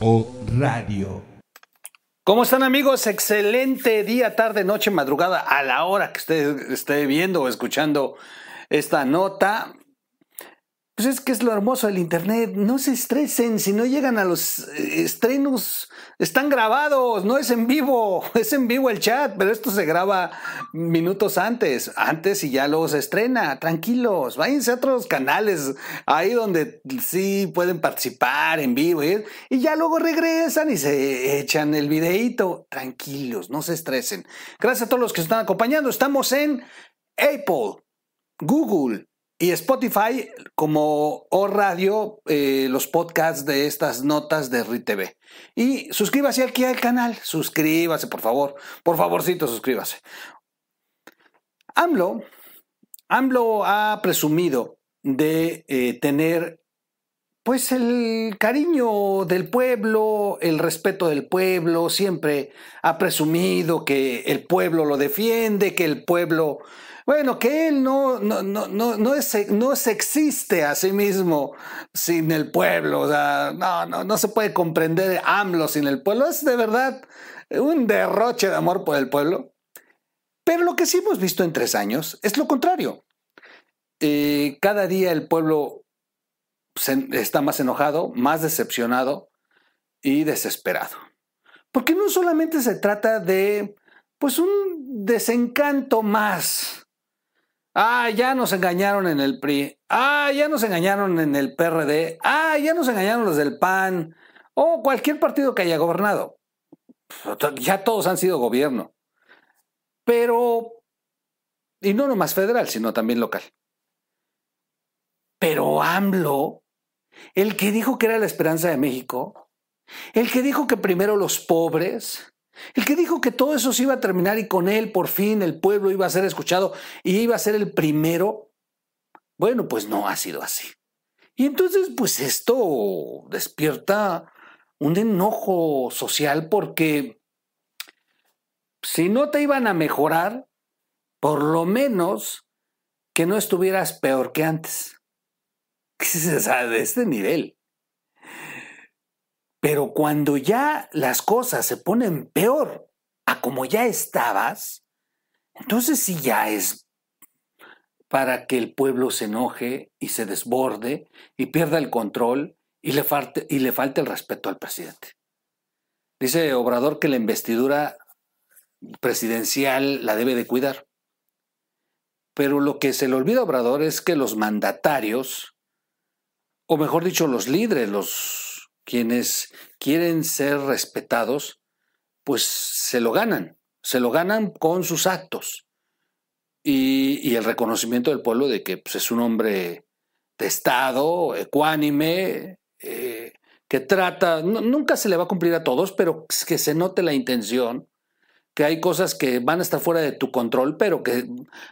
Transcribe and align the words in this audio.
Radio. 0.00 1.22
¿Cómo 2.22 2.44
están 2.44 2.62
amigos? 2.62 3.04
Excelente 3.08 4.04
día, 4.04 4.36
tarde, 4.36 4.62
noche, 4.62 4.92
madrugada, 4.92 5.40
a 5.40 5.64
la 5.64 5.84
hora 5.86 6.12
que 6.12 6.18
usted 6.18 6.70
esté 6.70 7.04
viendo 7.06 7.42
o 7.42 7.48
escuchando 7.48 8.14
esta 8.70 9.04
nota. 9.04 9.74
Pues 10.98 11.06
es 11.06 11.20
que 11.20 11.30
es 11.30 11.44
lo 11.44 11.52
hermoso 11.52 11.86
del 11.86 11.96
Internet. 11.96 12.54
No 12.56 12.80
se 12.80 12.90
estresen 12.90 13.60
si 13.60 13.72
no 13.72 13.86
llegan 13.86 14.18
a 14.18 14.24
los 14.24 14.66
eh, 14.70 15.02
estrenos. 15.04 15.88
Están 16.18 16.48
grabados, 16.48 17.24
no 17.24 17.38
es 17.38 17.52
en 17.52 17.68
vivo. 17.68 18.24
Es 18.34 18.52
en 18.52 18.66
vivo 18.66 18.90
el 18.90 18.98
chat, 18.98 19.36
pero 19.38 19.52
esto 19.52 19.70
se 19.70 19.84
graba 19.84 20.32
minutos 20.72 21.38
antes. 21.38 21.92
Antes 21.94 22.42
y 22.42 22.50
ya 22.50 22.66
luego 22.66 22.88
se 22.88 22.98
estrena. 22.98 23.60
Tranquilos, 23.60 24.36
váyanse 24.36 24.72
a 24.72 24.74
otros 24.74 25.06
canales 25.06 25.76
ahí 26.04 26.32
donde 26.32 26.82
sí 27.00 27.48
pueden 27.54 27.80
participar 27.80 28.58
en 28.58 28.74
vivo. 28.74 29.04
Y 29.04 29.60
ya 29.60 29.76
luego 29.76 30.00
regresan 30.00 30.68
y 30.68 30.78
se 30.78 31.38
echan 31.38 31.76
el 31.76 31.88
videíto. 31.88 32.66
Tranquilos, 32.70 33.50
no 33.50 33.62
se 33.62 33.74
estresen. 33.74 34.26
Gracias 34.58 34.86
a 34.86 34.88
todos 34.88 35.00
los 35.00 35.12
que 35.12 35.20
están 35.20 35.38
acompañando. 35.38 35.90
Estamos 35.90 36.32
en 36.32 36.64
Apple, 37.16 37.84
Google, 38.40 39.07
y 39.38 39.52
Spotify 39.52 40.28
como 40.54 41.26
O 41.30 41.46
Radio, 41.46 42.20
eh, 42.26 42.66
los 42.68 42.88
podcasts 42.88 43.44
de 43.44 43.66
estas 43.66 44.02
notas 44.02 44.50
de 44.50 44.64
RITV. 44.64 45.16
Y 45.54 45.92
suscríbase 45.92 46.42
aquí 46.42 46.64
al 46.64 46.80
canal, 46.80 47.16
suscríbase, 47.22 48.08
por 48.08 48.20
favor, 48.20 48.56
por 48.82 48.96
favorcito, 48.96 49.46
suscríbase. 49.46 49.98
AMLO, 51.74 52.22
AMLO 53.08 53.64
ha 53.64 54.00
presumido 54.02 54.78
de 55.02 55.64
eh, 55.68 55.98
tener 56.00 56.60
pues 57.48 57.72
el 57.72 58.36
cariño 58.38 59.24
del 59.24 59.48
pueblo, 59.48 60.36
el 60.42 60.58
respeto 60.58 61.08
del 61.08 61.26
pueblo, 61.26 61.88
siempre 61.88 62.52
ha 62.82 62.98
presumido 62.98 63.86
que 63.86 64.20
el 64.26 64.44
pueblo 64.44 64.84
lo 64.84 64.98
defiende, 64.98 65.74
que 65.74 65.86
el 65.86 66.04
pueblo 66.04 66.58
bueno, 67.06 67.38
que 67.38 67.68
él 67.68 67.82
no, 67.82 68.18
no, 68.18 68.42
no, 68.42 68.68
no, 68.68 68.98
no, 68.98 69.14
es, 69.14 69.48
no 69.48 69.74
se 69.76 69.92
existe 69.92 70.62
a 70.62 70.74
sí 70.74 70.92
mismo 70.92 71.54
sin 71.94 72.32
el 72.32 72.50
pueblo. 72.50 73.00
O 73.00 73.08
sea, 73.08 73.54
no, 73.56 73.86
no, 73.86 74.04
no 74.04 74.18
se 74.18 74.28
puede 74.28 74.52
comprender 74.52 75.22
AMLO 75.24 75.68
sin 75.68 75.86
el 75.86 76.02
pueblo. 76.02 76.26
Es 76.28 76.44
de 76.44 76.54
verdad 76.54 77.00
un 77.48 77.86
derroche 77.86 78.50
de 78.50 78.56
amor 78.56 78.84
por 78.84 78.98
el 78.98 79.08
pueblo. 79.08 79.54
Pero 80.44 80.64
lo 80.64 80.76
que 80.76 80.84
sí 80.84 80.98
hemos 80.98 81.18
visto 81.18 81.44
en 81.44 81.54
tres 81.54 81.74
años 81.74 82.18
es 82.20 82.36
lo 82.36 82.46
contrario. 82.46 83.06
Eh, 84.00 84.58
cada 84.60 84.86
día 84.86 85.12
el 85.12 85.26
pueblo 85.26 85.77
está 86.86 87.40
más 87.40 87.60
enojado, 87.60 88.12
más 88.14 88.42
decepcionado 88.42 89.30
y 90.02 90.24
desesperado. 90.24 90.96
Porque 91.72 91.94
no 91.94 92.08
solamente 92.08 92.60
se 92.62 92.76
trata 92.76 93.20
de, 93.20 93.74
pues, 94.18 94.38
un 94.38 95.04
desencanto 95.04 96.02
más 96.02 96.88
Ah, 97.80 98.10
ya 98.10 98.34
nos 98.34 98.52
engañaron 98.52 99.06
en 99.06 99.20
el 99.20 99.38
PRI. 99.38 99.78
Ah, 99.88 100.32
ya 100.34 100.48
nos 100.48 100.64
engañaron 100.64 101.20
en 101.20 101.36
el 101.36 101.54
PRD. 101.54 102.18
Ah, 102.24 102.58
ya 102.58 102.74
nos 102.74 102.88
engañaron 102.88 103.24
los 103.24 103.36
del 103.36 103.56
PAN. 103.56 104.16
O 104.54 104.82
cualquier 104.82 105.20
partido 105.20 105.54
que 105.54 105.62
haya 105.62 105.76
gobernado. 105.76 106.40
Ya 107.60 107.84
todos 107.84 108.08
han 108.08 108.18
sido 108.18 108.38
gobierno. 108.38 108.94
Pero, 110.04 110.72
y 111.80 111.94
no 111.94 112.08
nomás 112.08 112.34
federal, 112.34 112.68
sino 112.68 112.92
también 112.92 113.20
local. 113.20 113.42
Pero 115.38 115.80
AMLO, 115.80 116.64
el 117.34 117.56
que 117.56 117.72
dijo 117.72 117.98
que 117.98 118.06
era 118.06 118.18
la 118.18 118.26
esperanza 118.26 118.68
de 118.68 118.76
México, 118.76 119.50
el 120.12 120.30
que 120.30 120.42
dijo 120.42 120.66
que 120.66 120.76
primero 120.76 121.16
los 121.16 121.40
pobres, 121.40 122.34
el 122.74 122.84
que 122.84 122.96
dijo 122.96 123.20
que 123.20 123.30
todo 123.30 123.54
eso 123.54 123.72
se 123.72 123.84
iba 123.84 123.94
a 123.94 124.00
terminar 124.00 124.38
y 124.38 124.48
con 124.48 124.68
él 124.68 124.92
por 124.92 125.08
fin 125.08 125.42
el 125.42 125.60
pueblo 125.60 125.90
iba 125.90 126.06
a 126.06 126.10
ser 126.10 126.24
escuchado 126.24 126.72
y 127.02 127.18
iba 127.18 127.36
a 127.36 127.38
ser 127.38 127.54
el 127.54 127.72
primero, 127.72 128.52
bueno, 129.36 129.68
pues 129.68 129.88
no 129.88 130.08
ha 130.08 130.16
sido 130.16 130.42
así. 130.42 130.68
Y 131.36 131.46
entonces, 131.46 131.90
pues 131.96 132.18
esto 132.18 133.24
despierta 133.30 134.32
un 134.78 134.96
enojo 134.96 135.88
social 135.92 136.48
porque 136.48 137.20
si 138.82 139.08
no 139.08 139.30
te 139.30 139.40
iban 139.40 139.66
a 139.66 139.74
mejorar, 139.74 140.48
por 141.20 141.42
lo 141.42 141.64
menos 141.64 142.46
que 143.12 143.26
no 143.26 143.36
estuvieras 143.36 143.92
peor 143.92 144.32
que 144.32 144.44
antes. 144.44 144.97
O 146.36 146.40
sea, 146.40 146.66
de 146.66 146.80
este 146.80 147.06
nivel. 147.06 147.58
Pero 149.60 149.92
cuando 149.92 150.36
ya 150.36 150.88
las 150.92 151.22
cosas 151.22 151.66
se 151.66 151.76
ponen 151.76 152.30
peor 152.30 152.88
a 153.26 153.40
como 153.40 153.64
ya 153.64 153.86
estabas, 153.86 154.84
entonces 155.54 156.00
sí 156.00 156.20
ya 156.20 156.48
es 156.48 156.88
para 158.08 158.46
que 158.46 158.56
el 158.56 158.74
pueblo 158.74 159.10
se 159.10 159.26
enoje 159.26 159.92
y 159.98 160.08
se 160.08 160.24
desborde 160.24 161.10
y 161.36 161.46
pierda 161.46 161.78
el 161.78 161.90
control 161.90 162.56
y 162.80 162.92
le 162.92 163.04
falte, 163.04 163.46
y 163.50 163.58
le 163.58 163.72
falte 163.72 164.00
el 164.00 164.06
respeto 164.06 164.48
al 164.48 164.58
presidente. 164.58 165.12
Dice 166.20 166.54
Obrador 166.54 166.98
que 166.98 167.08
la 167.08 167.16
investidura 167.16 167.96
presidencial 169.00 170.04
la 170.06 170.16
debe 170.16 170.34
de 170.34 170.46
cuidar. 170.46 170.86
Pero 172.34 172.60
lo 172.60 172.78
que 172.78 172.92
se 172.92 173.08
le 173.08 173.14
olvida 173.14 173.42
Obrador 173.42 173.82
es 173.82 174.00
que 174.00 174.16
los 174.16 174.36
mandatarios, 174.36 175.56
o 176.70 176.76
mejor 176.76 177.02
dicho, 177.02 177.26
los 177.26 177.48
líderes, 177.48 177.88
los 177.88 178.68
quienes 178.84 179.52
quieren 179.78 180.22
ser 180.22 180.58
respetados, 180.60 181.60
pues 182.24 182.42
se 182.42 183.00
lo 183.00 183.10
ganan, 183.10 183.56
se 183.82 184.00
lo 184.00 184.10
ganan 184.10 184.50
con 184.50 184.84
sus 184.84 185.06
actos. 185.06 185.66
Y, 186.62 187.34
el 187.36 187.44
reconocimiento 187.44 188.10
del 188.10 188.20
pueblo 188.20 188.48
de 188.48 188.62
que 188.62 188.76
pues, 188.76 188.96
es 188.96 189.10
un 189.10 189.20
hombre 189.20 189.86
de 190.38 190.46
Estado, 190.46 191.34
ecuánime, 191.36 192.58
eh, 192.82 193.32
que 193.66 193.80
trata, 193.80 194.42
nunca 194.42 194.96
se 194.96 195.08
le 195.08 195.16
va 195.16 195.24
a 195.24 195.28
cumplir 195.28 195.54
a 195.54 195.64
todos, 195.64 195.92
pero 195.92 196.26
que 196.46 196.58
se 196.58 196.74
note 196.74 197.02
la 197.02 197.14
intención, 197.14 197.88
que 198.54 198.64
hay 198.64 198.78
cosas 198.80 199.14
que 199.14 199.38
van 199.38 199.60
a 199.60 199.62
estar 199.62 199.80
fuera 199.80 200.02
de 200.02 200.12
tu 200.12 200.30
control, 200.30 200.76
pero 200.76 201.02
que 201.02 201.26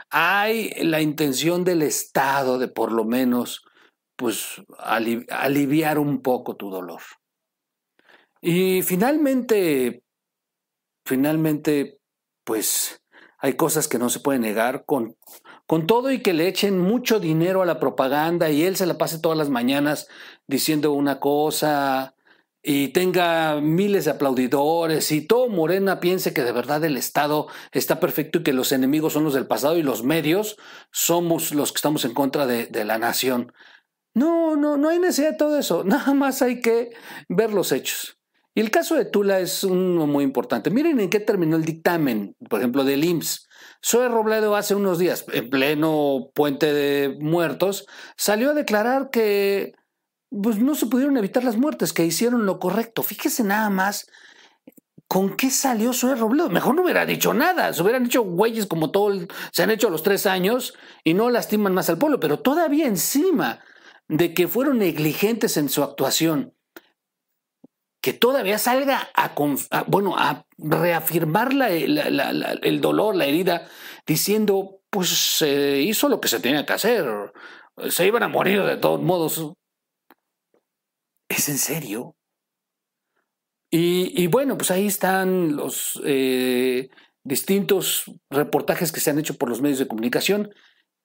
hay 0.09 0.71
la 0.83 1.03
intención 1.03 1.65
del 1.65 1.83
Estado 1.83 2.59
de 2.59 2.69
por 2.69 2.93
lo 2.93 3.05
menos 3.05 3.62
pues 4.16 4.62
aliviar 4.78 5.99
un 5.99 6.22
poco 6.22 6.56
tu 6.56 6.71
dolor. 6.71 7.03
Y 8.41 8.82
finalmente, 8.82 10.03
finalmente, 11.04 11.99
pues 12.44 13.03
hay 13.38 13.55
cosas 13.55 13.88
que 13.88 13.99
no 13.99 14.09
se 14.09 14.21
pueden 14.21 14.43
negar 14.43 14.84
con, 14.87 15.16
con 15.66 15.87
todo 15.87 16.10
y 16.10 16.21
que 16.21 16.32
le 16.32 16.49
echen 16.49 16.78
mucho 16.78 17.21
dinero 17.21 17.62
a 17.62 17.66
la 17.66 17.78
propaganda 17.78 18.50
y 18.50 18.62
él 18.62 18.76
se 18.76 18.87
la 18.87 18.99
pase 18.99 19.19
todas 19.19 19.37
las 19.37 19.50
mañanas 19.50 20.09
diciendo 20.47 20.93
una 20.93 21.20
cosa 21.20 22.14
y 22.62 22.88
tenga 22.88 23.61
miles 23.61 24.06
de 24.06 24.11
aplaudidores 24.12 25.12
y 25.12 25.20
todo 25.20 25.49
Morena 25.49 26.00
piense 26.00 26.32
que 26.32 26.43
de 26.43 26.52
verdad 26.52 26.85
el 26.85 26.96
Estado 26.96 27.46
está 27.73 28.00
perfecto 28.00 28.38
y 28.38 28.43
que 28.43 28.52
los 28.52 28.73
enemigos 28.73 29.12
son 29.12 29.25
los 29.25 29.35
del 29.35 29.46
pasado 29.46 29.76
y 29.76 29.82
los 29.82 30.02
medios 30.02 30.56
somos 30.91 31.55
los 31.55 31.73
que 31.73 31.76
estamos 31.76 32.05
en 32.05 32.14
contra 32.14 32.46
de, 32.46 32.67
de 32.67 32.85
la 32.85 32.99
nación. 32.99 33.52
No, 34.17 34.57
no, 34.57 34.79
no 34.79 34.89
hay 34.89 34.99
necesidad 34.99 35.33
de 35.33 35.37
todo 35.37 35.59
eso. 35.59 35.85
Nada 35.85 36.15
más 36.15 36.41
hay 36.41 36.63
que 36.63 36.91
ver 37.29 37.53
los 37.53 37.71
hechos. 37.71 38.19
Y 38.55 38.61
el 38.61 38.71
caso 38.71 38.95
de 38.95 39.05
Tula 39.05 39.39
es 39.39 39.63
uno 39.63 40.07
muy 40.07 40.25
importante. 40.25 40.71
Miren 40.71 40.99
en 40.99 41.11
qué 41.11 41.21
terminó 41.21 41.57
el 41.57 41.67
dictamen, 41.67 42.35
por 42.49 42.61
ejemplo, 42.61 42.85
del 42.85 43.05
IMSS. 43.05 43.47
Zoe 43.85 44.09
Robledo 44.09 44.57
hace 44.57 44.75
unos 44.75 44.99
días, 44.99 45.27
en 45.31 45.51
pleno 45.51 46.31
puente 46.35 46.73
de 46.73 47.19
muertos, 47.21 47.85
salió 48.17 48.53
a 48.53 48.55
declarar 48.55 49.11
que 49.11 49.75
pues, 50.31 50.59
no 50.59 50.75
se 50.75 50.87
pudieron 50.87 51.19
evitar 51.19 51.45
las 51.45 51.59
muertes, 51.59 51.93
que 51.93 52.07
hicieron 52.07 52.47
lo 52.47 52.59
correcto. 52.59 53.03
Fíjese 53.03 53.45
nada 53.45 53.69
más 53.69 54.07
¿Con 55.09 55.37
qué 55.37 55.51
salió 55.51 55.93
Zoe 55.93 56.17
Robledo? 56.17 56.49
Mejor 56.51 56.75
no 56.75 56.83
hubiera 56.83 57.07
dicho 57.07 57.33
nada. 57.33 57.73
Se 57.73 57.81
hubieran 57.81 58.07
hecho 58.07 58.23
güeyes 58.23 58.67
como 58.67 58.91
todo 58.91 59.13
se 59.53 59.63
han 59.63 59.71
hecho 59.71 59.89
los 59.89 60.03
tres 60.03 60.27
años 60.27 60.75
y 61.05 61.15
no 61.15 61.31
lastiman 61.31 61.73
más 61.73 61.89
al 61.89 61.99
pueblo. 61.99 62.19
Pero 62.19 62.41
todavía 62.41 62.87
encima 62.89 63.61
de 64.08 64.35
que 64.35 64.49
fueron 64.49 64.79
negligentes 64.79 65.56
en 65.56 65.69
su 65.69 65.82
actuación, 65.82 66.55
que 68.00 68.12
todavía 68.12 68.58
salga 68.58 69.08
a, 69.14 69.35
bueno, 69.88 70.17
a 70.17 70.47
reafirmar 70.58 71.53
el 71.53 72.81
dolor, 72.81 73.17
la 73.17 73.26
herida, 73.26 73.69
diciendo, 74.06 74.81
pues 74.91 75.08
se 75.08 75.81
hizo 75.81 76.08
lo 76.08 76.20
que 76.20 76.29
se 76.29 76.41
tenía 76.41 76.64
que 76.64 76.73
hacer, 76.73 77.32
se 77.88 78.06
iban 78.06 78.23
a 78.23 78.29
morir 78.29 78.62
de 78.62 78.76
todos 78.76 79.03
modos. 79.03 79.55
¿Es 81.29 81.49
en 81.49 81.58
serio? 81.58 82.17
Y, 83.70 84.26
bueno, 84.29 84.56
pues 84.56 84.70
ahí 84.70 84.87
están 84.87 85.56
los 85.56 86.00
eh, 86.05 86.88
distintos 87.25 88.05
reportajes 88.31 88.93
que 88.93 89.00
se 89.00 89.11
han 89.11 89.19
hecho 89.19 89.37
por 89.37 89.50
los 89.50 89.61
medios 89.61 89.79
de 89.79 89.88
comunicación 89.88 90.55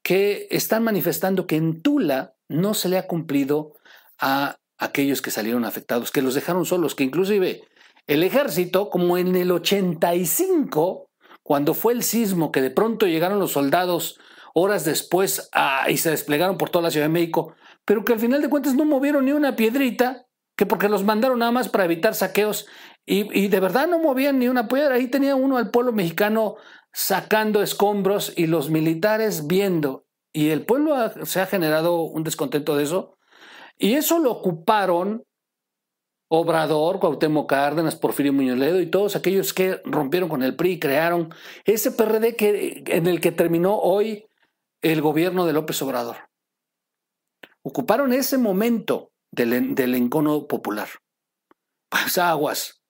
que 0.03 0.47
están 0.51 0.83
manifestando 0.83 1.47
que 1.47 1.57
en 1.57 1.81
Tula 1.81 2.35
no 2.51 2.73
se 2.73 2.89
le 2.89 2.97
ha 2.97 3.07
cumplido 3.07 3.73
a 4.19 4.57
aquellos 4.77 5.21
que 5.21 5.31
salieron 5.31 5.65
afectados, 5.65 6.11
que 6.11 6.21
los 6.21 6.35
dejaron 6.35 6.65
solos, 6.65 6.95
que 6.95 7.03
inclusive 7.03 7.63
el 8.07 8.23
ejército, 8.23 8.89
como 8.89 9.17
en 9.17 9.35
el 9.35 9.51
85, 9.51 11.09
cuando 11.43 11.73
fue 11.73 11.93
el 11.93 12.03
sismo, 12.03 12.51
que 12.51 12.61
de 12.61 12.71
pronto 12.71 13.05
llegaron 13.05 13.39
los 13.39 13.51
soldados 13.51 14.19
horas 14.53 14.85
después 14.85 15.49
y 15.87 15.97
se 15.97 16.11
desplegaron 16.11 16.57
por 16.57 16.69
toda 16.69 16.83
la 16.83 16.91
Ciudad 16.91 17.05
de 17.05 17.13
México, 17.13 17.55
pero 17.85 18.03
que 18.03 18.13
al 18.13 18.19
final 18.19 18.41
de 18.41 18.49
cuentas 18.49 18.75
no 18.75 18.85
movieron 18.85 19.25
ni 19.25 19.31
una 19.31 19.55
piedrita, 19.55 20.27
que 20.55 20.65
porque 20.65 20.89
los 20.89 21.03
mandaron 21.03 21.39
nada 21.39 21.51
más 21.51 21.69
para 21.69 21.85
evitar 21.85 22.13
saqueos 22.13 22.67
y, 23.05 23.47
de 23.47 23.59
verdad 23.59 23.87
no 23.87 23.99
movían 23.99 24.39
ni 24.39 24.47
una 24.47 24.67
piedra. 24.67 24.95
Ahí 24.95 25.07
tenía 25.07 25.35
uno 25.35 25.57
al 25.57 25.71
pueblo 25.71 25.91
mexicano 25.91 26.55
sacando 26.93 27.61
escombros 27.61 28.33
y 28.35 28.47
los 28.47 28.69
militares 28.69 29.47
viendo. 29.47 30.05
Y 30.33 30.49
el 30.49 30.65
pueblo 30.65 30.95
se 31.25 31.41
ha 31.41 31.45
generado 31.45 32.01
un 32.01 32.23
descontento 32.23 32.75
de 32.75 32.83
eso. 32.83 33.17
Y 33.77 33.95
eso 33.95 34.19
lo 34.19 34.31
ocuparon 34.31 35.25
Obrador, 36.33 36.99
Cuauhtémoc 36.99 37.49
Cárdenas, 37.49 37.97
Porfirio 37.97 38.31
Muñoz 38.31 38.57
Ledo 38.57 38.79
y 38.79 38.89
todos 38.89 39.17
aquellos 39.17 39.53
que 39.53 39.81
rompieron 39.83 40.29
con 40.29 40.43
el 40.43 40.55
PRI 40.55 40.71
y 40.71 40.79
crearon 40.79 41.33
ese 41.65 41.91
PRD 41.91 42.37
que, 42.37 42.83
en 42.87 43.07
el 43.07 43.19
que 43.19 43.33
terminó 43.33 43.77
hoy 43.77 44.25
el 44.81 45.01
gobierno 45.01 45.45
de 45.45 45.51
López 45.51 45.81
Obrador. 45.81 46.29
Ocuparon 47.63 48.13
ese 48.13 48.37
momento 48.37 49.11
del, 49.29 49.75
del 49.75 49.93
encono 49.95 50.47
popular. 50.47 50.87
Pues 51.89 52.17
aguas. 52.17 52.81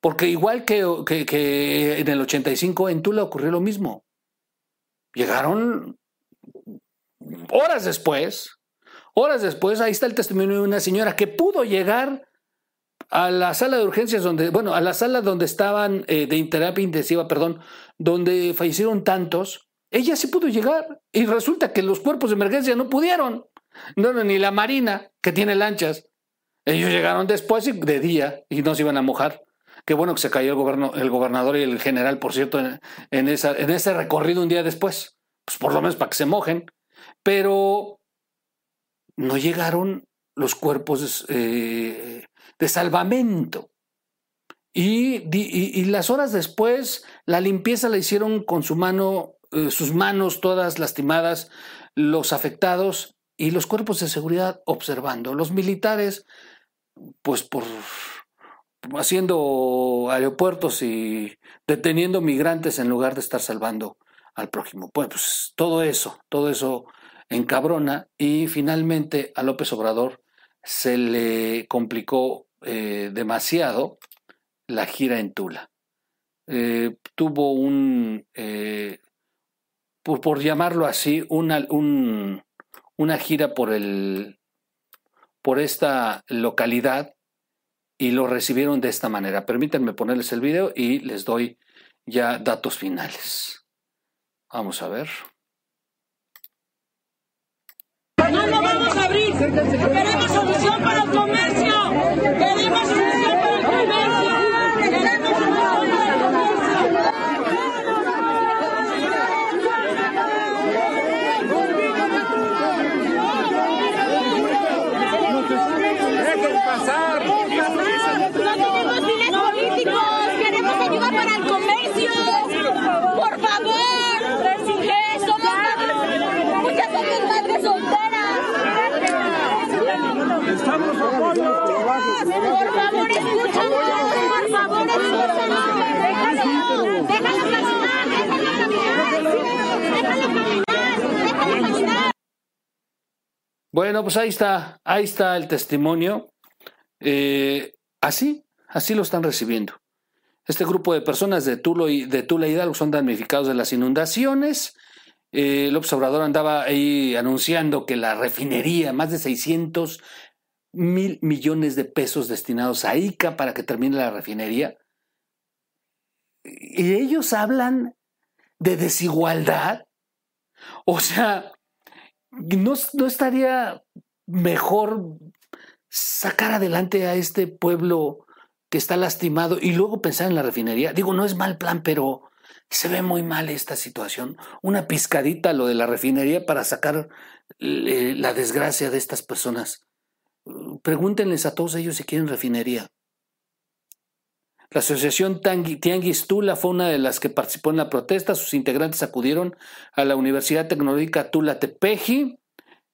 Porque 0.00 0.28
igual 0.28 0.64
que, 0.64 0.86
que, 1.26 1.98
en 1.98 2.08
el 2.08 2.20
85 2.20 2.88
en 2.88 3.02
Tula 3.02 3.24
ocurrió 3.24 3.50
lo 3.50 3.60
mismo. 3.60 4.04
Llegaron 5.14 5.98
horas 7.50 7.84
después, 7.84 8.58
horas 9.14 9.42
después, 9.42 9.80
ahí 9.80 9.92
está 9.92 10.06
el 10.06 10.14
testimonio 10.14 10.56
de 10.56 10.62
una 10.62 10.80
señora 10.80 11.16
que 11.16 11.26
pudo 11.26 11.64
llegar 11.64 12.28
a 13.10 13.30
la 13.30 13.54
sala 13.54 13.78
de 13.78 13.84
urgencias 13.84 14.22
donde, 14.22 14.50
bueno, 14.50 14.74
a 14.74 14.80
la 14.80 14.94
sala 14.94 15.20
donde 15.20 15.44
estaban 15.44 16.04
eh, 16.08 16.26
de 16.26 16.42
terapia 16.44 16.82
intensiva, 16.82 17.28
perdón, 17.28 17.60
donde 17.98 18.54
fallecieron 18.54 19.04
tantos, 19.04 19.68
ella 19.90 20.16
sí 20.16 20.26
pudo 20.26 20.48
llegar 20.48 21.00
y 21.12 21.26
resulta 21.26 21.72
que 21.72 21.82
los 21.82 22.00
cuerpos 22.00 22.30
de 22.30 22.34
emergencia 22.34 22.74
no 22.74 22.88
pudieron. 22.88 23.46
No, 23.96 24.12
no, 24.12 24.24
ni 24.24 24.38
la 24.38 24.50
Marina, 24.50 25.10
que 25.20 25.32
tiene 25.32 25.54
lanchas. 25.54 26.06
Ellos 26.64 26.90
llegaron 26.90 27.26
después 27.26 27.64
de 27.64 28.00
día 28.00 28.42
y 28.48 28.62
no 28.62 28.74
se 28.74 28.82
iban 28.82 28.96
a 28.96 29.02
mojar. 29.02 29.42
Qué 29.84 29.94
bueno 29.94 30.14
que 30.14 30.20
se 30.20 30.30
cayó 30.30 30.52
el, 30.52 31.00
el 31.00 31.10
gobernador 31.10 31.56
y 31.56 31.62
el 31.62 31.78
general, 31.78 32.18
por 32.18 32.32
cierto, 32.32 32.58
en, 33.10 33.28
esa, 33.28 33.54
en 33.56 33.70
ese 33.70 33.92
recorrido 33.92 34.42
un 34.42 34.48
día 34.48 34.62
después. 34.62 35.16
Pues 35.44 35.58
por 35.58 35.74
lo 35.74 35.82
menos 35.82 35.96
para 35.96 36.08
que 36.08 36.16
se 36.16 36.26
mojen. 36.26 36.66
Pero 37.24 37.98
no 39.16 39.36
llegaron 39.36 40.04
los 40.36 40.54
cuerpos 40.54 41.26
eh, 41.28 42.26
de 42.58 42.68
salvamento. 42.68 43.70
Y, 44.76 45.84
las 45.84 46.10
horas 46.10 46.32
después, 46.32 47.04
la 47.26 47.40
limpieza 47.40 47.88
la 47.88 47.96
hicieron 47.96 48.42
con 48.42 48.64
su 48.64 48.74
mano, 48.74 49.34
eh, 49.52 49.70
sus 49.70 49.94
manos 49.94 50.40
todas 50.40 50.80
lastimadas, 50.80 51.50
los 51.94 52.32
afectados 52.32 53.14
y 53.36 53.52
los 53.52 53.66
cuerpos 53.66 54.00
de 54.00 54.08
seguridad 54.08 54.62
observando. 54.66 55.34
Los 55.34 55.52
militares, 55.52 56.26
pues 57.22 57.44
por 57.44 57.62
haciendo 58.94 60.08
aeropuertos 60.10 60.82
y 60.82 61.38
deteniendo 61.66 62.20
migrantes 62.20 62.78
en 62.78 62.88
lugar 62.88 63.14
de 63.14 63.20
estar 63.20 63.40
salvando 63.40 63.96
al 64.34 64.50
prójimo. 64.50 64.90
Pues 64.90 65.52
todo 65.54 65.82
eso, 65.82 66.18
todo 66.28 66.50
eso 66.50 66.86
encabrona 67.34 68.08
y 68.18 68.46
finalmente 68.48 69.32
a 69.34 69.42
López 69.42 69.72
Obrador 69.72 70.22
se 70.62 70.96
le 70.96 71.66
complicó 71.68 72.46
eh, 72.62 73.10
demasiado 73.12 73.98
la 74.66 74.86
gira 74.86 75.20
en 75.20 75.32
Tula. 75.32 75.70
Eh, 76.46 76.96
tuvo 77.14 77.52
un, 77.52 78.26
eh, 78.34 78.98
por, 80.02 80.40
llamarlo 80.40 80.86
así, 80.86 81.24
una, 81.28 81.66
una 81.70 83.18
gira 83.18 83.54
por, 83.54 83.72
el, 83.72 84.38
por 85.42 85.58
esta 85.58 86.22
localidad 86.28 87.14
y 87.98 88.10
lo 88.10 88.26
recibieron 88.26 88.80
de 88.80 88.88
esta 88.88 89.08
manera. 89.08 89.46
Permítanme 89.46 89.92
ponerles 89.92 90.32
el 90.32 90.40
video 90.40 90.72
y 90.74 91.00
les 91.00 91.24
doy 91.24 91.58
ya 92.06 92.38
datos 92.38 92.78
finales. 92.78 93.64
Vamos 94.52 94.82
a 94.82 94.88
ver. 94.88 95.08
No 98.32 98.46
lo 98.46 98.62
vamos 98.62 98.96
a 98.96 99.04
abrir. 99.04 99.34
Queremos 99.34 100.30
solución 100.30 100.82
para 100.82 101.02
el 101.02 101.10
comercio. 101.10 101.74
Queremos 102.38 102.88
solución 102.88 103.38
para 103.40 103.56
el 103.58 103.64
comercio. 103.64 105.34
Dejen 115.24 116.54
pasar. 116.66 117.24
No 117.24 118.52
tenemos 118.54 119.00
fines 119.00 119.30
políticos. 119.30 120.02
Queremos 120.42 120.74
ayuda 120.80 121.10
para 121.10 121.36
el 121.36 121.44
comercio. 121.46 122.12
Por 123.16 123.40
favor. 123.40 124.18
Eh, 124.82 125.18
somos 125.20 126.62
muchas 126.62 126.88
somos 126.92 127.20
madres 127.28 127.62
solteras. 127.62 128.14
Estamos 130.54 130.96
apoyo. 131.00 131.50
Por 132.24 132.68
favor, 132.74 133.10
escúchanos. 133.10 133.88
Por 134.28 134.44
favor, 134.50 134.86
escúchanos. 134.88 135.64
Déjalo, 136.04 136.46
déjalo 137.08 137.44
caminar, 137.50 138.04
déjalo 138.08 138.50
caminar. 138.58 139.22
Déjalo 139.94 140.26
caminar, 140.34 140.98
déjalo 141.24 141.56
caminar. 141.62 142.12
Bueno, 143.74 144.04
pues 144.04 144.16
ahí 144.16 144.28
está, 144.28 144.80
ahí 144.84 145.02
está 145.02 145.36
el 145.36 145.48
testimonio. 145.48 146.32
Eh, 147.00 147.72
así, 148.00 148.44
así 148.68 148.94
lo 148.94 149.02
están 149.02 149.24
recibiendo. 149.24 149.72
Este 150.46 150.64
grupo 150.64 150.94
de 150.94 151.00
personas 151.00 151.44
de 151.44 151.56
Tula 151.56 151.90
y, 151.90 152.04
de 152.04 152.22
Tula 152.22 152.46
Hidalgo 152.46 152.74
son 152.74 152.92
damnificados 152.92 153.48
de 153.48 153.54
las 153.54 153.72
inundaciones. 153.72 154.76
Eh, 155.32 155.66
el 155.70 155.76
observador 155.76 156.22
andaba 156.22 156.62
ahí 156.62 157.16
anunciando 157.16 157.84
que 157.84 157.96
la 157.96 158.14
refinería, 158.14 158.92
más 158.92 159.10
de 159.10 159.18
600 159.18 160.00
mil 160.70 161.18
millones 161.20 161.74
de 161.74 161.84
pesos 161.84 162.28
destinados 162.28 162.84
a 162.84 162.96
ICA 162.96 163.36
para 163.36 163.54
que 163.54 163.64
termine 163.64 163.96
la 163.96 164.12
refinería. 164.12 164.76
Y 166.44 166.94
ellos 166.94 167.32
hablan 167.32 167.96
de 168.60 168.76
desigualdad. 168.76 169.84
O 170.84 171.00
sea, 171.00 171.53
¿no, 172.36 172.74
no 172.94 173.06
estaría 173.06 173.82
mejor 174.26 175.18
sacar 175.88 176.52
adelante 176.52 177.06
a 177.06 177.14
este 177.14 177.46
pueblo 177.46 178.26
que 178.70 178.78
está 178.78 178.96
lastimado 178.96 179.58
y 179.60 179.72
luego 179.72 180.02
pensar 180.02 180.28
en 180.28 180.34
la 180.34 180.42
refinería? 180.42 180.92
Digo, 180.92 181.14
no 181.14 181.24
es 181.24 181.36
mal 181.36 181.58
plan, 181.58 181.82
pero 181.82 182.22
se 182.70 182.88
ve 182.88 183.02
muy 183.02 183.22
mal 183.22 183.48
esta 183.48 183.76
situación. 183.76 184.36
Una 184.62 184.86
piscadita 184.86 185.52
lo 185.52 185.66
de 185.66 185.74
la 185.74 185.86
refinería 185.86 186.44
para 186.46 186.64
sacar 186.64 187.08
eh, 187.58 188.14
la 188.16 188.34
desgracia 188.34 188.90
de 188.90 188.98
estas 188.98 189.22
personas. 189.22 189.82
Pregúntenles 190.82 191.46
a 191.46 191.54
todos 191.54 191.74
ellos 191.74 191.96
si 191.96 192.04
quieren 192.04 192.28
refinería. 192.28 192.88
La 194.70 194.80
asociación 194.80 195.40
Tianguis 195.40 196.26
Tula 196.26 196.56
fue 196.56 196.72
una 196.72 196.88
de 196.88 196.98
las 196.98 197.20
que 197.20 197.30
participó 197.30 197.70
en 197.70 197.76
la 197.76 197.90
protesta. 197.90 198.34
Sus 198.34 198.54
integrantes 198.54 199.02
acudieron 199.02 199.56
a 199.92 200.04
la 200.04 200.16
Universidad 200.16 200.68
Tecnológica 200.68 201.30
Tula 201.30 201.60
Tepeji 201.60 202.38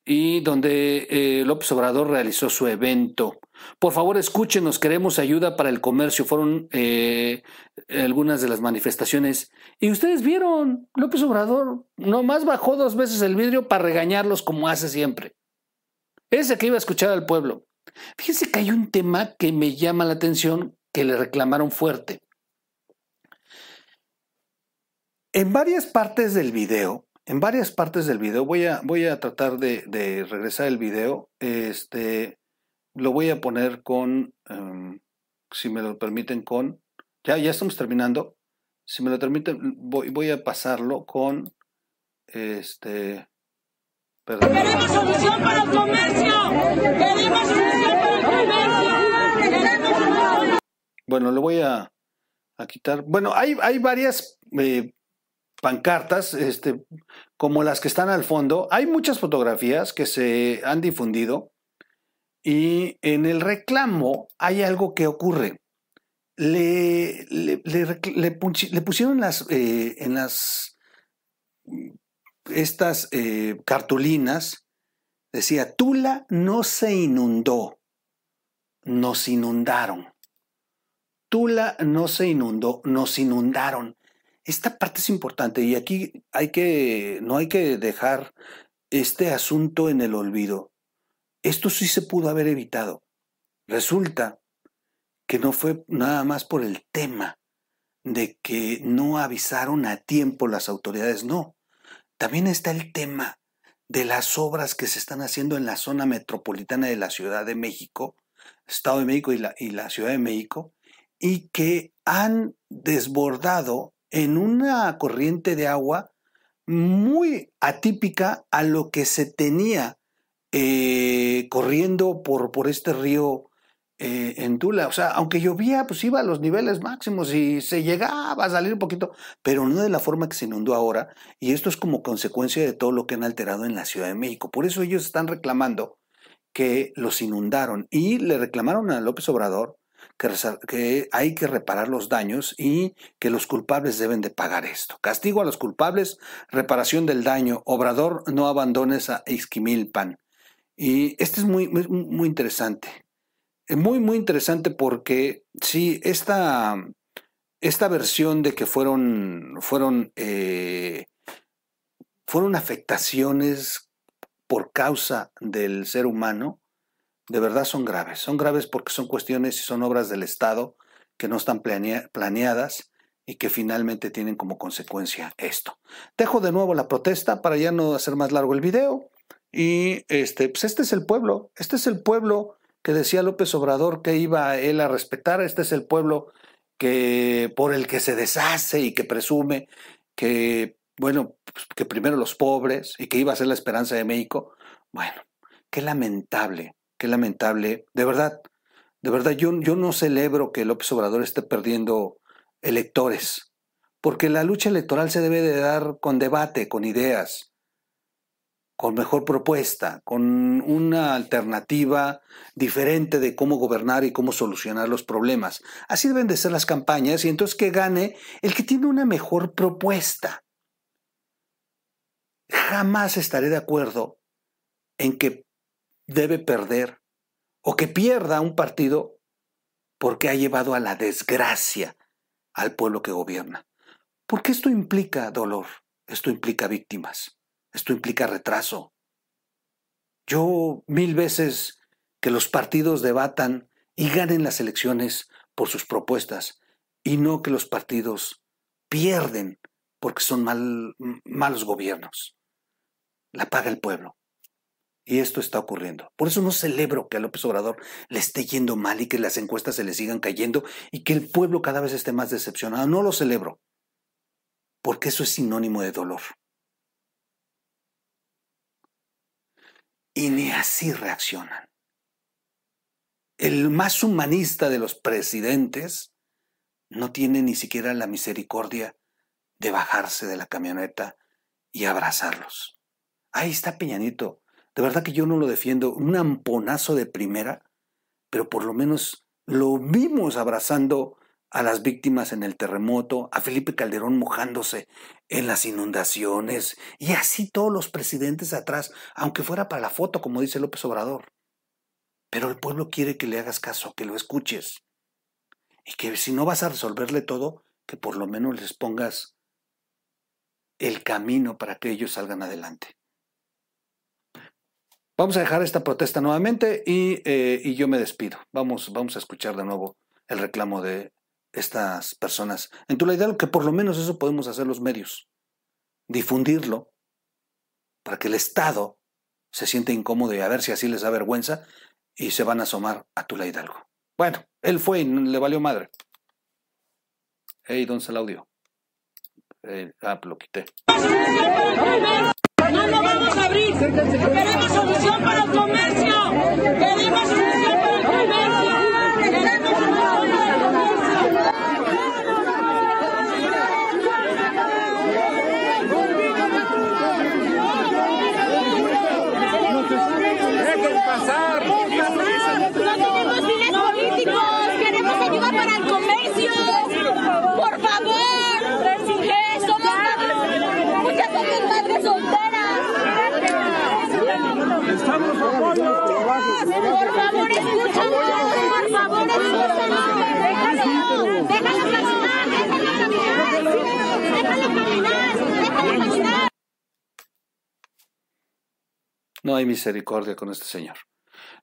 y 0.04 0.40
donde 0.40 1.06
eh, 1.10 1.44
López 1.44 1.70
Obrador 1.72 2.10
realizó 2.10 2.50
su 2.50 2.66
evento. 2.66 3.38
Por 3.78 3.92
favor, 3.92 4.16
escúchenos, 4.16 4.78
queremos 4.78 5.18
ayuda 5.18 5.56
para 5.56 5.68
el 5.68 5.80
comercio. 5.80 6.24
Fueron 6.24 6.68
eh, 6.72 7.42
algunas 7.88 8.40
de 8.40 8.48
las 8.48 8.60
manifestaciones. 8.60 9.50
Y 9.78 9.90
ustedes 9.90 10.22
vieron, 10.22 10.88
López 10.96 11.22
Obrador 11.22 11.84
nomás 11.96 12.44
bajó 12.44 12.76
dos 12.76 12.96
veces 12.96 13.22
el 13.22 13.36
vidrio 13.36 13.68
para 13.68 13.84
regañarlos 13.84 14.42
como 14.42 14.68
hace 14.68 14.88
siempre. 14.88 15.34
Ese 16.30 16.58
que 16.58 16.66
iba 16.66 16.76
a 16.76 16.78
escuchar 16.78 17.10
al 17.10 17.26
pueblo. 17.26 17.64
Fíjense 18.16 18.50
que 18.50 18.60
hay 18.60 18.70
un 18.70 18.90
tema 18.90 19.34
que 19.38 19.52
me 19.52 19.74
llama 19.74 20.04
la 20.04 20.14
atención 20.14 20.76
que 20.92 21.04
le 21.04 21.16
reclamaron 21.16 21.70
fuerte. 21.70 22.20
En 25.32 25.52
varias 25.52 25.86
partes 25.86 26.34
del 26.34 26.50
video, 26.50 27.06
en 27.24 27.38
varias 27.38 27.70
partes 27.70 28.06
del 28.06 28.18
video, 28.18 28.44
voy 28.44 28.66
a, 28.66 28.80
voy 28.82 29.06
a 29.06 29.20
tratar 29.20 29.58
de, 29.58 30.26
regresar 30.28 30.66
el 30.66 30.78
video. 30.78 31.30
Este, 31.38 32.38
lo 32.94 33.12
voy 33.12 33.30
a 33.30 33.40
poner 33.40 33.84
con, 33.84 34.34
um, 34.48 34.98
si 35.52 35.68
me 35.68 35.82
lo 35.82 35.96
permiten, 35.98 36.42
con, 36.42 36.80
ya, 37.22 37.38
ya 37.38 37.52
estamos 37.52 37.76
terminando. 37.76 38.36
Si 38.84 39.04
me 39.04 39.10
lo 39.10 39.20
permiten, 39.20 39.76
voy, 39.76 40.10
voy 40.10 40.30
a 40.30 40.42
pasarlo 40.42 41.04
con, 41.04 41.52
este, 42.26 43.28
perdón. 44.24 44.50
Solución 44.88 45.42
para 45.42 45.62
el 45.62 45.70
comercio. 45.70 46.34
Queremos 46.98 47.48
solución 47.48 47.98
para 48.00 48.18
el 48.18 48.24
comercio. 48.24 49.50
Queremos 49.50 49.88
solución. 49.88 50.60
Bueno, 51.10 51.32
le 51.32 51.40
voy 51.40 51.60
a, 51.60 51.92
a 52.56 52.66
quitar. 52.66 53.02
Bueno, 53.02 53.34
hay, 53.34 53.56
hay 53.60 53.78
varias 53.78 54.38
eh, 54.58 54.92
pancartas, 55.60 56.32
este, 56.32 56.84
como 57.36 57.62
las 57.62 57.80
que 57.80 57.88
están 57.88 58.08
al 58.08 58.24
fondo. 58.24 58.68
Hay 58.70 58.86
muchas 58.86 59.18
fotografías 59.18 59.92
que 59.92 60.06
se 60.06 60.62
han 60.64 60.80
difundido 60.80 61.52
y 62.42 62.96
en 63.02 63.26
el 63.26 63.40
reclamo 63.40 64.28
hay 64.38 64.62
algo 64.62 64.94
que 64.94 65.06
ocurre. 65.06 65.60
Le, 66.36 67.26
le, 67.28 68.30
pusieron 68.80 69.20
las, 69.20 69.44
eh, 69.50 69.96
en 69.98 70.14
las 70.14 70.78
estas 72.46 73.08
eh, 73.12 73.60
cartulinas, 73.66 74.66
decía, 75.32 75.74
Tula 75.74 76.24
no 76.30 76.62
se 76.62 76.94
inundó, 76.94 77.78
nos 78.84 79.28
inundaron. 79.28 80.08
Tula 81.30 81.76
no 81.78 82.08
se 82.08 82.26
inundó, 82.26 82.82
nos 82.84 83.18
inundaron. 83.18 83.96
Esta 84.44 84.78
parte 84.78 85.00
es 85.00 85.08
importante 85.08 85.62
y 85.62 85.76
aquí 85.76 86.24
hay 86.32 86.50
que, 86.50 87.20
no 87.22 87.36
hay 87.36 87.48
que 87.48 87.78
dejar 87.78 88.34
este 88.90 89.30
asunto 89.32 89.88
en 89.88 90.00
el 90.00 90.16
olvido. 90.16 90.72
Esto 91.42 91.70
sí 91.70 91.86
se 91.86 92.02
pudo 92.02 92.28
haber 92.28 92.48
evitado. 92.48 93.04
Resulta 93.68 94.40
que 95.28 95.38
no 95.38 95.52
fue 95.52 95.84
nada 95.86 96.24
más 96.24 96.44
por 96.44 96.64
el 96.64 96.84
tema 96.90 97.38
de 98.02 98.36
que 98.42 98.80
no 98.82 99.18
avisaron 99.18 99.86
a 99.86 99.98
tiempo 99.98 100.48
las 100.48 100.68
autoridades, 100.68 101.22
no. 101.22 101.54
También 102.18 102.48
está 102.48 102.72
el 102.72 102.92
tema 102.92 103.38
de 103.88 104.04
las 104.04 104.36
obras 104.36 104.74
que 104.74 104.88
se 104.88 104.98
están 104.98 105.22
haciendo 105.22 105.56
en 105.56 105.64
la 105.64 105.76
zona 105.76 106.06
metropolitana 106.06 106.88
de 106.88 106.96
la 106.96 107.10
Ciudad 107.10 107.46
de 107.46 107.54
México, 107.54 108.16
Estado 108.66 108.98
de 108.98 109.04
México 109.04 109.32
y 109.32 109.38
la, 109.38 109.54
y 109.56 109.70
la 109.70 109.90
Ciudad 109.90 110.10
de 110.10 110.18
México, 110.18 110.74
y 111.20 111.48
que 111.48 111.92
han 112.04 112.56
desbordado 112.68 113.92
en 114.10 114.38
una 114.38 114.98
corriente 114.98 115.54
de 115.54 115.68
agua 115.68 116.10
muy 116.66 117.52
atípica 117.60 118.44
a 118.50 118.62
lo 118.62 118.90
que 118.90 119.04
se 119.04 119.26
tenía 119.26 119.98
eh, 120.52 121.46
corriendo 121.50 122.22
por, 122.22 122.50
por 122.50 122.68
este 122.68 122.92
río 122.92 123.50
eh, 123.98 124.34
en 124.38 124.58
Tula. 124.58 124.88
O 124.88 124.92
sea, 124.92 125.08
aunque 125.08 125.40
llovía, 125.40 125.86
pues 125.86 126.02
iba 126.04 126.20
a 126.20 126.24
los 126.24 126.40
niveles 126.40 126.80
máximos 126.80 127.34
y 127.34 127.60
se 127.60 127.82
llegaba 127.82 128.44
a 128.44 128.50
salir 128.50 128.72
un 128.72 128.78
poquito, 128.78 129.12
pero 129.42 129.68
no 129.68 129.82
de 129.82 129.90
la 129.90 130.00
forma 130.00 130.28
que 130.28 130.36
se 130.36 130.46
inundó 130.46 130.74
ahora. 130.74 131.14
Y 131.38 131.52
esto 131.52 131.68
es 131.68 131.76
como 131.76 132.02
consecuencia 132.02 132.64
de 132.64 132.72
todo 132.72 132.92
lo 132.92 133.06
que 133.06 133.14
han 133.14 133.24
alterado 133.24 133.64
en 133.66 133.74
la 133.74 133.84
Ciudad 133.84 134.08
de 134.08 134.14
México. 134.14 134.50
Por 134.50 134.64
eso 134.64 134.82
ellos 134.82 135.04
están 135.04 135.28
reclamando 135.28 135.98
que 136.54 136.92
los 136.96 137.20
inundaron 137.20 137.86
y 137.90 138.18
le 138.18 138.38
reclamaron 138.38 138.90
a 138.90 139.00
López 139.00 139.28
Obrador 139.28 139.76
que, 140.66 141.08
hay 141.12 141.34
que 141.34 141.46
reparar 141.46 141.88
los 141.88 142.08
daños 142.08 142.54
y 142.58 142.94
que 143.18 143.30
los 143.30 143.46
culpables 143.46 143.98
deben 143.98 144.20
de 144.20 144.30
pagar 144.30 144.64
esto. 144.64 144.98
Castigo 145.00 145.40
a 145.40 145.44
los 145.44 145.56
culpables, 145.56 146.18
reparación 146.48 147.06
del 147.06 147.24
daño. 147.24 147.62
Obrador, 147.64 148.24
no 148.32 148.48
abandones 148.48 149.10
a 149.10 149.22
Ixquimilpan. 149.26 150.18
Y 150.76 151.16
este 151.22 151.40
es 151.40 151.46
muy, 151.46 151.68
muy, 151.68 151.86
muy 151.88 152.28
interesante. 152.28 152.88
Muy, 153.68 154.00
muy 154.00 154.16
interesante 154.16 154.70
porque 154.70 155.44
sí, 155.62 156.00
esta, 156.02 156.76
esta 157.60 157.88
versión 157.88 158.42
de 158.42 158.54
que 158.54 158.66
fueron, 158.66 159.58
fueron, 159.60 160.12
eh, 160.16 161.06
fueron 162.26 162.56
afectaciones 162.56 163.90
por 164.46 164.72
causa 164.72 165.30
del 165.40 165.86
ser 165.86 166.06
humano, 166.06 166.60
de 167.30 167.38
verdad 167.38 167.64
son 167.64 167.84
graves. 167.84 168.18
Son 168.18 168.36
graves 168.36 168.66
porque 168.66 168.92
son 168.92 169.06
cuestiones 169.06 169.56
y 169.60 169.62
son 169.62 169.84
obras 169.84 170.08
del 170.08 170.24
Estado 170.24 170.74
que 171.16 171.28
no 171.28 171.36
están 171.36 171.62
planeadas 171.62 172.90
y 173.24 173.36
que 173.36 173.50
finalmente 173.50 174.10
tienen 174.10 174.34
como 174.34 174.58
consecuencia 174.58 175.32
esto. 175.38 175.78
Dejo 176.18 176.40
de 176.40 176.50
nuevo 176.50 176.74
la 176.74 176.88
protesta 176.88 177.40
para 177.40 177.56
ya 177.56 177.70
no 177.70 177.94
hacer 177.94 178.16
más 178.16 178.32
largo 178.32 178.52
el 178.52 178.60
video. 178.60 179.08
Y 179.52 180.04
este, 180.08 180.48
pues 180.48 180.64
este 180.64 180.82
es 180.82 180.92
el 180.92 181.06
pueblo, 181.06 181.50
este 181.56 181.76
es 181.76 181.86
el 181.86 182.02
pueblo 182.02 182.56
que 182.82 182.92
decía 182.92 183.22
López 183.22 183.54
Obrador 183.54 184.02
que 184.02 184.16
iba 184.16 184.56
él 184.58 184.80
a 184.80 184.88
respetar, 184.88 185.40
este 185.40 185.62
es 185.62 185.70
el 185.70 185.86
pueblo 185.86 186.32
que 186.78 187.52
por 187.56 187.74
el 187.74 187.86
que 187.86 188.00
se 188.00 188.16
deshace 188.16 188.80
y 188.80 188.92
que 188.92 189.04
presume 189.04 189.68
que, 190.16 190.78
bueno, 190.98 191.36
pues, 191.52 191.66
que 191.76 191.84
primero 191.84 192.16
los 192.16 192.34
pobres 192.34 192.94
y 192.98 193.06
que 193.06 193.18
iba 193.18 193.32
a 193.32 193.36
ser 193.36 193.46
la 193.46 193.54
esperanza 193.54 193.94
de 193.94 194.04
México. 194.04 194.52
Bueno, 194.92 195.22
qué 195.70 195.82
lamentable 195.82 196.74
Qué 197.00 197.08
lamentable. 197.08 197.86
De 197.94 198.04
verdad, 198.04 198.42
de 199.00 199.08
verdad, 199.08 199.30
yo, 199.30 199.58
yo 199.62 199.74
no 199.74 199.94
celebro 199.94 200.52
que 200.52 200.66
López 200.66 200.92
Obrador 200.92 201.22
esté 201.22 201.40
perdiendo 201.40 202.18
electores, 202.60 203.54
porque 204.02 204.28
la 204.28 204.44
lucha 204.44 204.68
electoral 204.68 205.10
se 205.10 205.22
debe 205.22 205.40
de 205.40 205.56
dar 205.56 205.96
con 206.02 206.18
debate, 206.18 206.68
con 206.68 206.84
ideas, 206.84 207.54
con 208.76 208.92
mejor 208.92 209.24
propuesta, 209.24 210.02
con 210.04 210.60
una 210.60 211.14
alternativa 211.14 212.20
diferente 212.54 213.18
de 213.18 213.34
cómo 213.34 213.56
gobernar 213.56 214.04
y 214.04 214.12
cómo 214.12 214.30
solucionar 214.30 214.90
los 214.90 215.02
problemas. 215.02 215.62
Así 215.88 216.06
deben 216.06 216.26
de 216.26 216.36
ser 216.36 216.52
las 216.52 216.66
campañas 216.66 217.24
y 217.24 217.30
entonces 217.30 217.56
que 217.56 217.70
gane 217.70 218.14
el 218.42 218.54
que 218.54 218.62
tiene 218.62 218.84
una 218.84 219.06
mejor 219.06 219.54
propuesta. 219.54 220.44
Jamás 222.50 223.16
estaré 223.16 223.48
de 223.48 223.56
acuerdo 223.56 224.18
en 224.98 225.16
que 225.16 225.46
debe 226.10 226.38
perder 226.38 227.00
o 227.62 227.76
que 227.76 227.88
pierda 227.88 228.40
un 228.40 228.56
partido 228.56 229.18
porque 229.98 230.28
ha 230.28 230.34
llevado 230.34 230.74
a 230.74 230.80
la 230.80 230.96
desgracia 230.96 231.96
al 232.52 232.74
pueblo 232.74 233.02
que 233.02 233.12
gobierna. 233.12 233.66
Porque 234.26 234.52
esto 234.52 234.68
implica 234.68 235.30
dolor, 235.30 235.66
esto 236.06 236.30
implica 236.30 236.68
víctimas, 236.68 237.38
esto 237.72 237.92
implica 237.92 238.26
retraso. 238.26 238.92
Yo 240.26 240.84
mil 240.86 241.14
veces 241.14 241.80
que 242.20 242.30
los 242.30 242.48
partidos 242.48 243.02
debatan 243.02 243.68
y 243.94 244.08
ganen 244.10 244.42
las 244.42 244.60
elecciones 244.60 245.28
por 245.54 245.68
sus 245.68 245.84
propuestas 245.84 246.60
y 247.04 247.18
no 247.18 247.42
que 247.42 247.50
los 247.50 247.66
partidos 247.66 248.42
pierden 248.88 249.60
porque 250.00 250.22
son 250.22 250.42
mal, 250.42 250.94
malos 251.24 251.64
gobiernos. 251.64 252.36
La 253.32 253.46
paga 253.46 253.70
el 253.70 253.80
pueblo. 253.80 254.16
Y 255.04 255.18
esto 255.18 255.40
está 255.40 255.58
ocurriendo. 255.58 256.12
Por 256.16 256.28
eso 256.28 256.42
no 256.42 256.52
celebro 256.52 257.08
que 257.08 257.16
a 257.16 257.20
López 257.20 257.44
Obrador 257.44 257.82
le 258.08 258.18
esté 258.18 258.44
yendo 258.44 258.76
mal 258.76 259.00
y 259.00 259.06
que 259.06 259.18
las 259.18 259.36
encuestas 259.36 259.76
se 259.76 259.84
le 259.84 259.94
sigan 259.94 260.20
cayendo 260.20 260.64
y 260.90 261.02
que 261.04 261.12
el 261.12 261.28
pueblo 261.28 261.62
cada 261.62 261.80
vez 261.80 261.92
esté 261.92 262.12
más 262.12 262.30
decepcionado. 262.30 262.86
No 262.86 263.02
lo 263.02 263.12
celebro. 263.12 263.60
Porque 264.82 265.08
eso 265.08 265.22
es 265.22 265.30
sinónimo 265.30 265.82
de 265.82 265.92
dolor. 265.92 266.20
Y 270.14 270.30
ni 270.30 270.50
así 270.50 270.92
reaccionan. 270.92 271.66
El 273.38 273.70
más 273.70 274.02
humanista 274.02 274.68
de 274.68 274.78
los 274.78 274.94
presidentes 274.94 276.12
no 276.90 277.10
tiene 277.10 277.42
ni 277.42 277.54
siquiera 277.54 277.94
la 277.94 278.06
misericordia 278.06 278.96
de 279.58 279.70
bajarse 279.70 280.26
de 280.26 280.36
la 280.36 280.46
camioneta 280.46 281.16
y 281.72 281.84
abrazarlos. 281.84 282.78
Ahí 283.32 283.50
está 283.50 283.78
Peñanito 283.78 284.42
de 284.74 284.82
verdad 284.82 285.02
que 285.02 285.12
yo 285.12 285.26
no 285.26 285.36
lo 285.36 285.46
defiendo, 285.46 285.92
un 285.92 286.16
amponazo 286.16 286.94
de 286.94 287.06
primera, 287.06 287.62
pero 288.30 288.48
por 288.48 288.64
lo 288.64 288.72
menos 288.72 289.26
lo 289.46 289.78
vimos 289.78 290.36
abrazando 290.36 291.16
a 291.50 291.62
las 291.62 291.82
víctimas 291.82 292.32
en 292.32 292.44
el 292.44 292.56
terremoto, 292.56 293.28
a 293.32 293.40
Felipe 293.40 293.74
Calderón 293.74 294.16
mojándose 294.16 294.86
en 295.28 295.48
las 295.48 295.64
inundaciones, 295.66 296.76
y 296.98 297.12
así 297.12 297.50
todos 297.50 297.72
los 297.72 297.90
presidentes 297.90 298.52
atrás, 298.52 298.92
aunque 299.16 299.42
fuera 299.42 299.68
para 299.68 299.82
la 299.82 299.90
foto, 299.90 300.20
como 300.20 300.40
dice 300.40 300.60
López 300.60 300.84
Obrador. 300.84 301.32
Pero 302.30 302.48
el 302.48 302.58
pueblo 302.58 302.90
quiere 302.90 303.16
que 303.16 303.26
le 303.26 303.40
hagas 303.40 303.58
caso, 303.58 303.92
que 303.94 304.04
lo 304.04 304.14
escuches, 304.14 304.84
y 305.84 305.94
que 305.94 306.16
si 306.16 306.32
no 306.32 306.44
vas 306.44 306.62
a 306.62 306.68
resolverle 306.68 307.20
todo, 307.20 307.64
que 307.86 307.96
por 307.96 308.16
lo 308.16 308.28
menos 308.28 308.60
les 308.60 308.72
pongas 308.72 309.34
el 310.78 311.02
camino 311.02 311.58
para 311.58 311.74
que 311.74 311.90
ellos 311.90 312.12
salgan 312.12 312.44
adelante. 312.44 312.99
Vamos 315.20 315.36
a 315.36 315.40
dejar 315.40 315.60
esta 315.60 315.84
protesta 315.84 316.22
nuevamente 316.22 316.82
eh, 316.86 317.60
y, 317.62 317.74
yo 317.74 317.86
me 317.88 317.98
despido. 317.98 318.38
Vamos, 318.52 318.90
vamos 318.90 319.16
a 319.16 319.18
escuchar 319.18 319.54
de 319.54 319.66
nuevo 319.66 319.98
el 320.28 320.38
reclamo 320.38 320.80
de 320.80 321.12
estas 321.52 322.14
personas. 322.14 322.70
En 322.88 322.96
tu 322.96 323.04
idea, 323.12 323.36
que 323.36 323.46
por 323.46 323.66
lo 323.66 323.70
menos 323.70 323.98
eso 323.98 324.18
podemos 324.18 324.48
hacer 324.48 324.66
los 324.66 324.80
medios. 324.80 325.28
Difundirlo 326.08 326.88
para 328.02 328.18
que 328.18 328.28
el 328.28 328.34
Estado 328.34 328.96
se 329.52 329.66
siente 329.66 329.92
incómodo 329.92 330.32
y 330.32 330.40
a 330.40 330.48
ver 330.48 330.62
si 330.62 330.72
así 330.72 330.88
les 330.88 331.02
da 331.02 331.10
vergüenza 331.10 331.66
y 332.16 332.30
se 332.30 332.42
van 332.42 332.60
a 332.60 332.62
asomar 332.62 333.04
a 333.14 333.26
Tula 333.26 333.46
Hidalgo. 333.46 333.74
Bueno, 334.16 334.42
él 334.62 334.80
fue 334.80 335.00
y 335.00 335.04
le 335.04 335.38
valió 335.38 335.60
madre. 335.60 335.90
Hey, 337.64 337.84
¿dónde 337.84 338.00
está 338.00 338.12
el 338.12 338.16
audio? 338.16 338.48
Eh, 339.64 339.92
ah, 340.00 340.18
lo 340.24 340.38
quité. 340.38 340.64
No 342.72 342.86
lo 342.86 343.02
vamos 343.02 343.36
a 343.36 343.44
abrir. 343.46 343.74
Queremos 343.74 344.72
solución 344.72 345.22
para 345.22 345.44
el 345.44 345.50
comercio. 345.50 346.14
Queremos 346.78 347.28
solución 347.28 347.69
No 389.50 389.56
hay 389.56 389.66
misericordia 389.66 390.36
con 390.36 390.48
este 390.50 390.64
señor. 390.64 390.94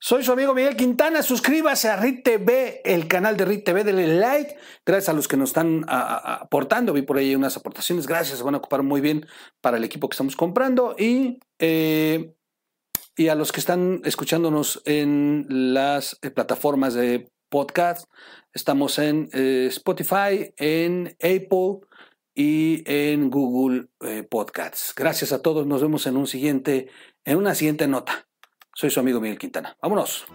Soy 0.01 0.22
su 0.22 0.34
amigo 0.34 0.53
Miguel 0.53 0.75
Quintana. 0.75 1.24
Suscríbase 1.24 1.88
a 1.88 1.96
RIT 1.96 2.22
TV, 2.22 2.82
el 2.84 3.08
canal 3.08 3.38
de 3.38 3.46
RIT 3.46 3.63
TV. 3.63 3.86
Denle 3.86 4.20
like. 4.20 4.58
Gracias 4.86 5.08
a 5.08 5.13
los 5.13 5.29
que 5.29 5.38
nos 5.38 5.51
están 5.51 5.86
aportando. 5.88 6.91
Vi 6.91 7.03
por 7.03 7.17
ahí 7.17 7.34
unas 7.34 7.56
aportaciones. 7.56 8.06
Gracias. 8.06 8.39
Se 8.39 8.44
van 8.44 8.56
a 8.56 8.58
ocupar 8.58 8.84
muy 8.84 9.00
bien 9.00 9.25
para 9.62 9.77
el 9.77 9.86
equipo 9.86 10.10
que 10.10 10.15
estamos 10.15 10.36
comprando. 10.36 10.98
Y, 11.00 11.39
eh, 11.60 12.36
y 13.15 13.29
a 13.29 13.36
los 13.36 13.53
que 13.53 13.62
están 13.62 14.01
escuchándonos 14.03 14.82
en 14.84 15.46
las 15.48 16.20
eh, 16.24 16.29
plataformas 16.29 16.94
de 16.94 17.32
podcast. 17.48 18.12
Estamos 18.51 19.00
en 19.00 19.29
eh, 19.32 19.67
Spotify, 19.70 20.53
en 20.58 21.15
Apple 21.22 21.88
y 22.36 22.84
en 22.86 23.29
Google 23.29 23.88
Podcasts. 24.29 24.94
Gracias 24.94 25.32
a 25.32 25.41
todos. 25.41 25.65
Nos 25.65 25.82
vemos 25.82 26.06
en 26.06 26.17
un 26.17 26.27
siguiente, 26.27 26.89
en 27.28 27.38
una 27.38 27.54
siguiente 27.54 27.88
nota. 27.88 28.26
Soy 28.74 28.90
su 28.90 29.02
amigo 29.02 29.20
Miguel 29.20 29.38
Quintana. 29.38 29.78
Vámonos. 29.82 30.26